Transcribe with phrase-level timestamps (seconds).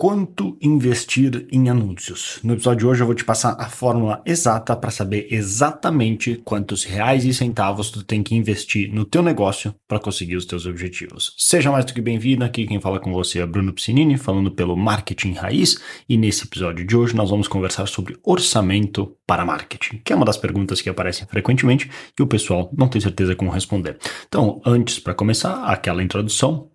[0.00, 2.38] Quanto investir em anúncios?
[2.44, 6.84] No episódio de hoje eu vou te passar a fórmula exata para saber exatamente quantos
[6.84, 11.34] reais e centavos tu tem que investir no teu negócio para conseguir os teus objetivos.
[11.36, 14.76] Seja mais do que bem-vindo, aqui quem fala com você é Bruno Piscinini, falando pelo
[14.76, 20.12] Marketing Raiz, e nesse episódio de hoje nós vamos conversar sobre orçamento para marketing, que
[20.12, 23.98] é uma das perguntas que aparecem frequentemente e o pessoal não tem certeza como responder.
[24.28, 26.70] Então, antes para começar, aquela introdução,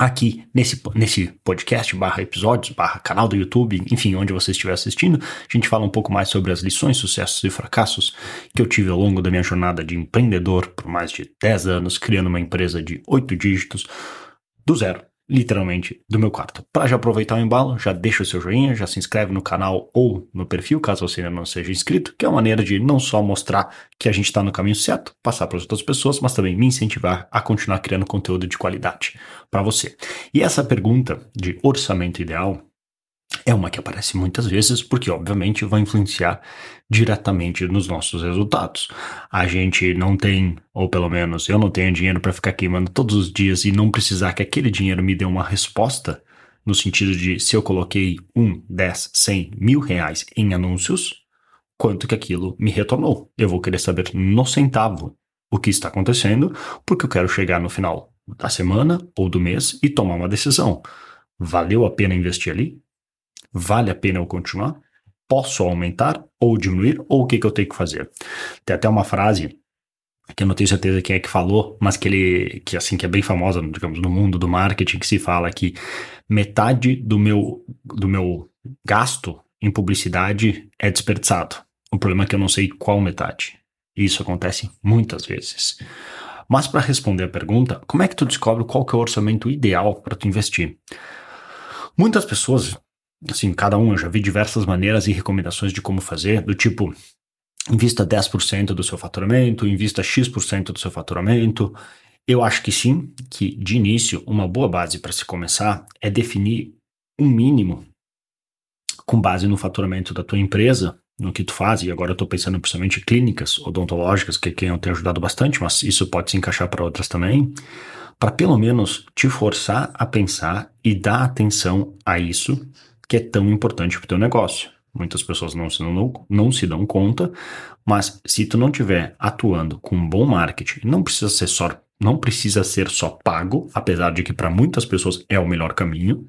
[0.00, 5.20] aqui nesse, nesse podcast, barra episódios, barra canal do YouTube, enfim, onde você estiver assistindo,
[5.22, 8.16] a gente fala um pouco mais sobre as lições, sucessos e fracassos
[8.54, 11.98] que eu tive ao longo da minha jornada de empreendedor por mais de 10 anos,
[11.98, 13.86] criando uma empresa de 8 dígitos
[14.66, 16.64] do zero literalmente, do meu quarto.
[16.72, 19.88] Para já aproveitar o embalo, já deixa o seu joinha, já se inscreve no canal
[19.94, 22.98] ou no perfil, caso você ainda não seja inscrito, que é uma maneira de não
[22.98, 26.34] só mostrar que a gente está no caminho certo, passar para as outras pessoas, mas
[26.34, 29.96] também me incentivar a continuar criando conteúdo de qualidade para você.
[30.34, 32.60] E essa pergunta de orçamento ideal
[33.44, 36.40] é uma que aparece muitas vezes porque, obviamente, vai influenciar
[36.88, 38.88] diretamente nos nossos resultados.
[39.30, 43.14] A gente não tem, ou pelo menos eu não tenho dinheiro para ficar queimando todos
[43.14, 46.22] os dias e não precisar que aquele dinheiro me dê uma resposta,
[46.66, 51.22] no sentido de se eu coloquei um, dez, cem, mil reais em anúncios,
[51.78, 53.32] quanto que aquilo me retornou.
[53.38, 55.16] Eu vou querer saber no centavo
[55.50, 56.52] o que está acontecendo,
[56.84, 60.82] porque eu quero chegar no final da semana ou do mês e tomar uma decisão.
[61.38, 62.78] Valeu a pena investir ali?
[63.52, 64.80] Vale a pena eu continuar?
[65.28, 67.00] Posso aumentar ou diminuir?
[67.08, 68.10] Ou o que, que eu tenho que fazer?
[68.64, 69.56] Tem até uma frase
[70.34, 73.04] que eu não tenho certeza quem é que falou, mas que ele, que assim, que
[73.04, 75.74] é bem famosa, digamos, no mundo do marketing, que se fala que
[76.28, 78.48] metade do meu, do meu
[78.86, 81.56] gasto em publicidade é desperdiçado.
[81.92, 83.58] O problema é que eu não sei qual metade.
[83.96, 85.78] Isso acontece muitas vezes.
[86.48, 89.50] Mas para responder a pergunta, como é que tu descobre qual que é o orçamento
[89.50, 90.78] ideal para tu investir?
[91.96, 92.78] Muitas pessoas
[93.28, 96.94] assim, cada um, eu já vi diversas maneiras e recomendações de como fazer, do tipo,
[97.70, 101.74] invista 10% do seu faturamento, invista X% do seu faturamento.
[102.26, 106.74] Eu acho que sim, que de início, uma boa base para se começar é definir
[107.20, 107.84] um mínimo
[109.04, 112.28] com base no faturamento da tua empresa, no que tu faz, e agora eu estou
[112.28, 116.30] pensando principalmente em clínicas odontológicas, que é quem eu tenho ajudado bastante, mas isso pode
[116.30, 117.52] se encaixar para outras também,
[118.18, 122.66] para pelo menos te forçar a pensar e dar atenção a isso
[123.10, 124.70] que é tão importante para o teu negócio.
[124.94, 127.32] Muitas pessoas não se, não, não se dão conta,
[127.84, 132.16] mas se tu não estiver atuando com um bom marketing, não precisa ser só não
[132.16, 136.26] precisa ser só pago, apesar de que para muitas pessoas é o melhor caminho,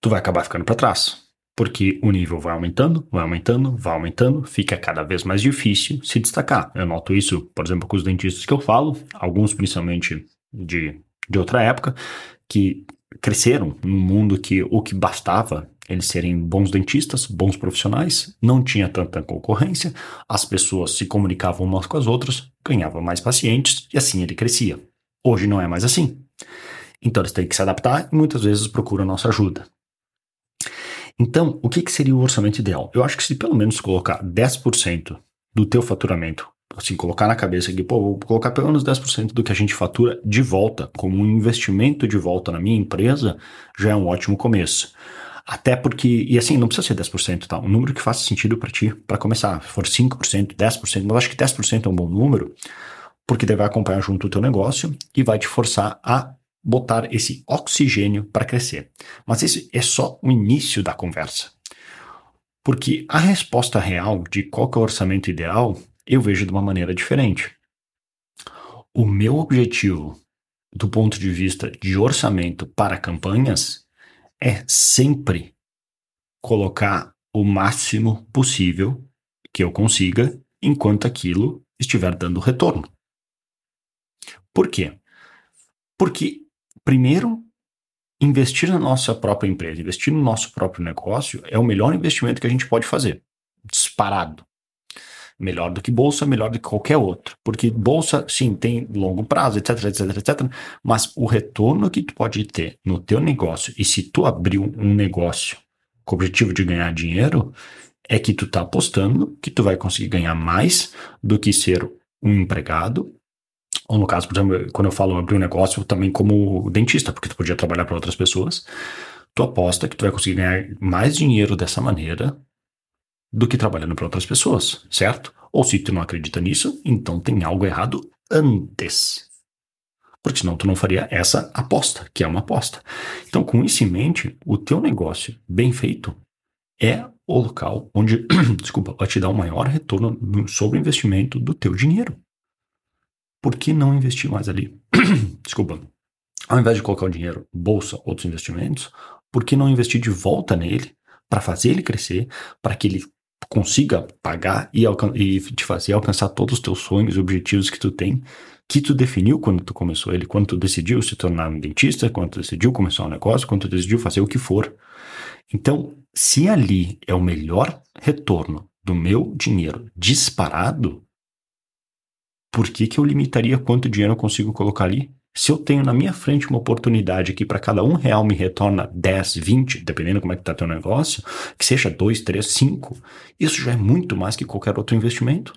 [0.00, 1.22] tu vai acabar ficando para trás.
[1.54, 6.18] Porque o nível vai aumentando, vai aumentando, vai aumentando, fica cada vez mais difícil se
[6.18, 6.72] destacar.
[6.74, 11.38] Eu noto isso, por exemplo, com os dentistas que eu falo, alguns principalmente de, de
[11.38, 11.94] outra época,
[12.48, 12.84] que
[13.20, 18.88] cresceram num mundo que o que bastava eles serem bons dentistas, bons profissionais, não tinha
[18.88, 19.92] tanta concorrência,
[20.28, 24.80] as pessoas se comunicavam umas com as outras, ganhavam mais pacientes e assim ele crescia.
[25.24, 26.18] Hoje não é mais assim.
[27.00, 29.66] Então eles têm que se adaptar e muitas vezes procuram nossa ajuda.
[31.18, 32.90] Então, o que, que seria o orçamento ideal?
[32.94, 35.18] Eu acho que se pelo menos colocar 10%
[35.54, 39.42] do teu faturamento assim, colocar na cabeça que, pô, vou colocar pelo menos 10% do
[39.42, 43.36] que a gente fatura de volta, como um investimento de volta na minha empresa,
[43.78, 44.92] já é um ótimo começo.
[45.46, 47.58] Até porque, e assim, não precisa ser 10%, tá?
[47.58, 49.62] Um número que faça sentido para ti, para começar.
[49.62, 52.54] Se for 5%, 10%, mas acho que 10% é um bom número,
[53.26, 57.42] porque daí vai acompanhar junto o teu negócio e vai te forçar a botar esse
[57.46, 58.90] oxigênio para crescer.
[59.26, 61.50] Mas esse é só o início da conversa.
[62.64, 65.76] Porque a resposta real de qual é o orçamento ideal
[66.06, 67.56] eu vejo de uma maneira diferente.
[68.94, 70.20] O meu objetivo,
[70.74, 73.86] do ponto de vista de orçamento para campanhas,
[74.40, 75.54] é sempre
[76.42, 79.02] colocar o máximo possível
[79.52, 82.90] que eu consiga enquanto aquilo estiver dando retorno.
[84.52, 84.98] Por quê?
[85.98, 86.42] Porque,
[86.84, 87.42] primeiro,
[88.20, 92.46] investir na nossa própria empresa, investir no nosso próprio negócio é o melhor investimento que
[92.46, 93.22] a gente pode fazer.
[93.64, 94.44] Disparado
[95.42, 97.36] melhor do que bolsa, melhor do que qualquer outro.
[97.42, 100.50] Porque bolsa, sim, tem longo prazo, etc, etc, etc.
[100.82, 104.94] Mas o retorno que tu pode ter no teu negócio, e se tu abrir um
[104.94, 105.58] negócio
[106.04, 107.52] com o objetivo de ganhar dinheiro,
[108.08, 111.90] é que tu tá apostando que tu vai conseguir ganhar mais do que ser
[112.22, 113.14] um empregado.
[113.88, 117.28] Ou no caso, por exemplo, quando eu falo abrir um negócio também como dentista, porque
[117.28, 118.64] tu podia trabalhar para outras pessoas,
[119.34, 122.36] tu aposta que tu vai conseguir ganhar mais dinheiro dessa maneira
[123.32, 125.32] do que trabalhando para outras pessoas, certo?
[125.52, 128.00] Ou se tu não acredita nisso, então tem algo errado
[128.30, 129.30] antes.
[130.22, 132.80] Porque senão tu não faria essa aposta, que é uma aposta.
[133.26, 136.14] Então, com isso em mente, o teu negócio bem feito
[136.80, 138.26] é o local onde,
[138.60, 140.18] desculpa, vai te dar o maior retorno
[140.48, 142.16] sobre o investimento do teu dinheiro.
[143.42, 144.78] Por que não investir mais ali?
[145.42, 145.80] desculpa.
[146.48, 148.90] Ao invés de colocar o dinheiro bolsa, outros investimentos,
[149.30, 150.94] por que não investir de volta nele
[151.28, 152.28] para fazer ele crescer,
[152.60, 153.04] para que ele
[153.52, 157.90] consiga pagar e, e, te fazer alcançar todos os teus sonhos e objetivos que tu
[157.90, 158.22] tem,
[158.66, 162.30] que tu definiu quando tu começou ele, quando tu decidiu se tornar um dentista, quando
[162.30, 164.74] tu decidiu começar um negócio, quando tu decidiu fazer o que for.
[165.52, 171.04] Então, se ali é o melhor retorno do meu dinheiro disparado,
[172.50, 175.14] por que, que eu limitaria quanto dinheiro eu consigo colocar ali?
[175.34, 178.90] Se eu tenho na minha frente uma oportunidade que para cada um real me retorna
[178.94, 181.22] 10, 20, dependendo como é que está teu negócio,
[181.58, 182.96] que seja 2, 3, 5,
[183.40, 185.54] isso já é muito mais que qualquer outro investimento.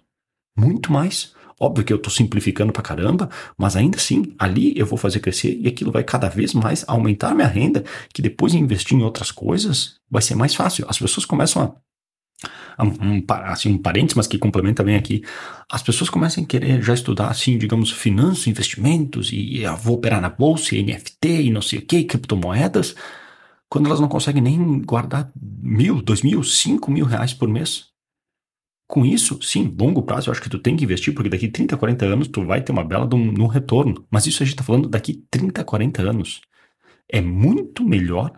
[0.57, 1.33] Muito mais.
[1.59, 5.57] Óbvio que eu estou simplificando para caramba, mas ainda assim, ali eu vou fazer crescer
[5.61, 7.83] e aquilo vai cada vez mais aumentar minha renda,
[8.13, 10.85] que depois de investir em outras coisas vai ser mais fácil.
[10.89, 11.84] As pessoas começam a
[12.79, 15.23] um, assim, um parênteses, mas que complementa bem aqui,
[15.69, 20.21] as pessoas começam a querer já estudar, assim, digamos, finanças, investimentos, e, e vou operar
[20.21, 22.95] na bolsa, e NFT, e não sei o que, criptomoedas,
[23.69, 27.95] quando elas não conseguem nem guardar mil, dois mil, cinco mil reais por mês.
[28.87, 31.75] Com isso, sim, longo prazo, eu acho que tu tem que investir, porque daqui 30,
[31.75, 34.05] 40 anos tu vai ter uma bela no um, retorno.
[34.11, 36.41] Mas isso a gente está falando daqui 30, 40 anos.
[37.09, 38.31] É muito melhor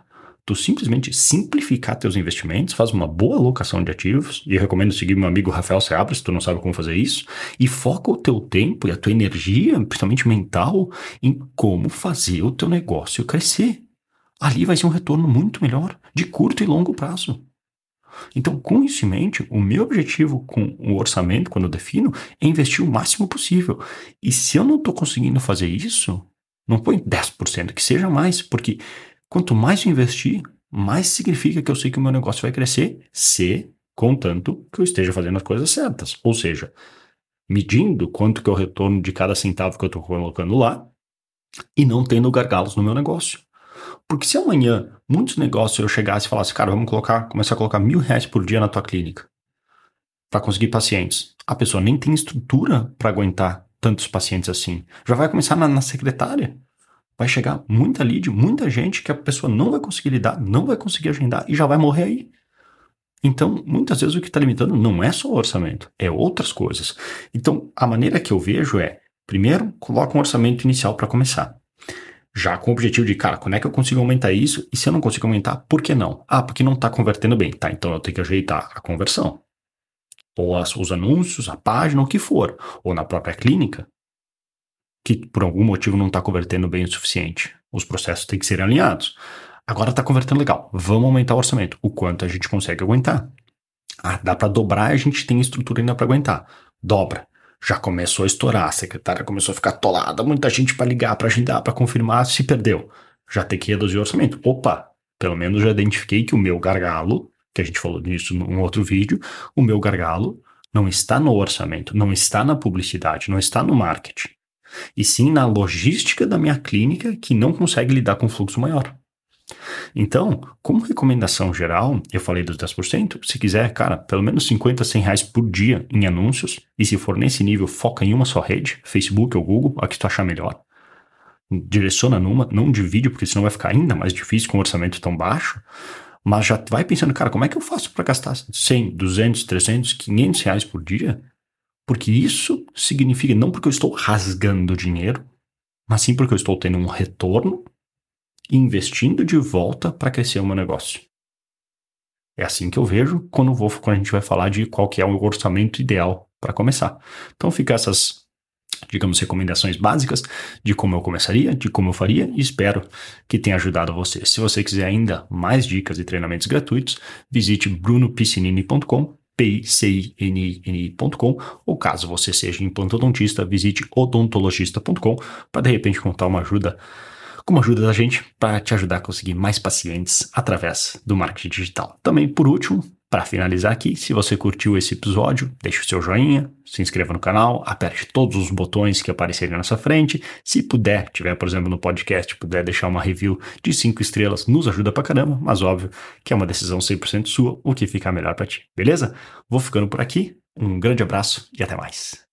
[0.47, 5.27] tu simplesmente simplificar teus investimentos, faz uma boa alocação de ativos, e recomendo seguir meu
[5.27, 7.25] amigo Rafael Seabra, se tu não sabe como fazer isso,
[7.59, 10.89] e foca o teu tempo e a tua energia, principalmente mental,
[11.21, 13.83] em como fazer o teu negócio crescer.
[14.39, 17.43] Ali vai ser um retorno muito melhor, de curto e longo prazo.
[18.33, 22.47] Então, com isso em mente, o meu objetivo com o orçamento, quando eu defino, é
[22.47, 23.81] investir o máximo possível.
[24.23, 26.25] E se eu não estou conseguindo fazer isso,
[26.65, 28.79] não põe 10%, que seja mais, porque
[29.29, 30.41] Quanto mais eu investir,
[30.71, 34.83] mais significa que eu sei que o meu negócio vai crescer, se, contanto, que eu
[34.83, 36.19] esteja fazendo as coisas certas.
[36.23, 36.73] Ou seja,
[37.49, 40.87] medindo quanto que é o retorno de cada centavo que eu estou colocando lá
[41.75, 43.39] e não tendo gargalos no meu negócio.
[44.07, 47.79] Porque se amanhã muitos negócios eu chegasse e falasse, cara, vamos colocar, começar a colocar
[47.79, 49.27] mil reais por dia na tua clínica
[50.29, 54.85] para conseguir pacientes, a pessoa nem tem estrutura para aguentar tantos pacientes assim.
[55.07, 56.59] Já vai começar na, na secretária
[57.17, 60.77] vai chegar muita lead, muita gente que a pessoa não vai conseguir lidar, não vai
[60.77, 62.31] conseguir agendar e já vai morrer aí.
[63.23, 66.95] Então, muitas vezes o que está limitando não é só o orçamento, é outras coisas.
[67.33, 71.57] Então, a maneira que eu vejo é, primeiro, coloca um orçamento inicial para começar.
[72.35, 74.67] Já com o objetivo de, cara, quando é que eu consigo aumentar isso?
[74.71, 76.23] E se eu não consigo aumentar, por que não?
[76.27, 77.49] Ah, porque não está convertendo bem.
[77.49, 79.41] Tá, então eu tenho que ajeitar a conversão.
[80.37, 82.55] Ou as, os anúncios, a página, o que for.
[82.83, 83.87] Ou na própria clínica,
[85.07, 87.55] que por algum motivo não está convertendo bem o suficiente.
[87.71, 89.15] Os processos têm que ser alinhados.
[89.65, 90.69] Agora está convertendo legal.
[90.73, 91.77] Vamos aumentar o orçamento.
[91.81, 93.29] O quanto a gente consegue aguentar.
[94.03, 96.45] Ah, dá para dobrar, a gente tem estrutura ainda para aguentar.
[96.83, 97.25] Dobra.
[97.65, 101.27] Já começou a estourar, a secretária começou a ficar atolada, muita gente para ligar, para
[101.27, 102.89] agendar, para confirmar, se perdeu.
[103.31, 104.41] Já tem que reduzir o orçamento.
[104.43, 108.59] Opa, pelo menos já identifiquei que o meu gargalo, que a gente falou nisso num
[108.59, 109.19] outro vídeo,
[109.55, 110.39] o meu gargalo
[110.73, 114.36] não está no orçamento, não está na publicidade, não está no marketing
[114.95, 118.95] e sim na logística da minha clínica que não consegue lidar com fluxo maior.
[119.95, 125.01] Então, como recomendação geral, eu falei dos 10%, se quiser, cara, pelo menos 50, 100
[125.01, 128.79] reais por dia em anúncios, e se for nesse nível, foca em uma só rede,
[128.83, 130.61] Facebook ou Google, a que tu achar melhor.
[131.49, 135.15] Direciona numa, não divide, porque senão vai ficar ainda mais difícil com um orçamento tão
[135.15, 135.61] baixo,
[136.23, 139.93] mas já vai pensando, cara, como é que eu faço para gastar 100, 200, 300,
[139.93, 141.21] 500 reais por dia
[141.87, 145.25] porque isso significa não porque eu estou rasgando dinheiro,
[145.89, 147.63] mas sim porque eu estou tendo um retorno
[148.51, 151.01] e investindo de volta para crescer o meu negócio.
[152.37, 155.01] É assim que eu vejo quando, vou, quando a gente vai falar de qual que
[155.01, 156.99] é o orçamento ideal para começar.
[157.35, 158.25] Então fica essas,
[158.91, 160.21] digamos, recomendações básicas
[160.63, 162.87] de como eu começaria, de como eu faria e espero
[163.27, 164.25] que tenha ajudado você.
[164.25, 166.99] Se você quiser ainda mais dicas e treinamentos gratuitos,
[167.31, 175.15] visite brunopiscinini.com pcini.com ou caso você seja implantodontista, visite odontologista.com
[175.51, 176.77] para de repente contar uma ajuda,
[177.45, 181.49] com uma ajuda da gente para te ajudar a conseguir mais pacientes através do marketing
[181.49, 181.99] digital.
[182.01, 186.51] Também por último, para finalizar aqui, se você curtiu esse episódio, deixe o seu joinha,
[186.65, 190.21] se inscreva no canal, aperte todos os botões que aparecerem na sua frente.
[190.43, 194.67] Se puder, tiver, por exemplo, no podcast, puder deixar uma review de 5 estrelas, nos
[194.67, 195.89] ajuda pra caramba, mas óbvio
[196.23, 199.15] que é uma decisão 100% sua, o que ficar melhor para ti, beleza?
[199.49, 202.25] Vou ficando por aqui, um grande abraço e até mais.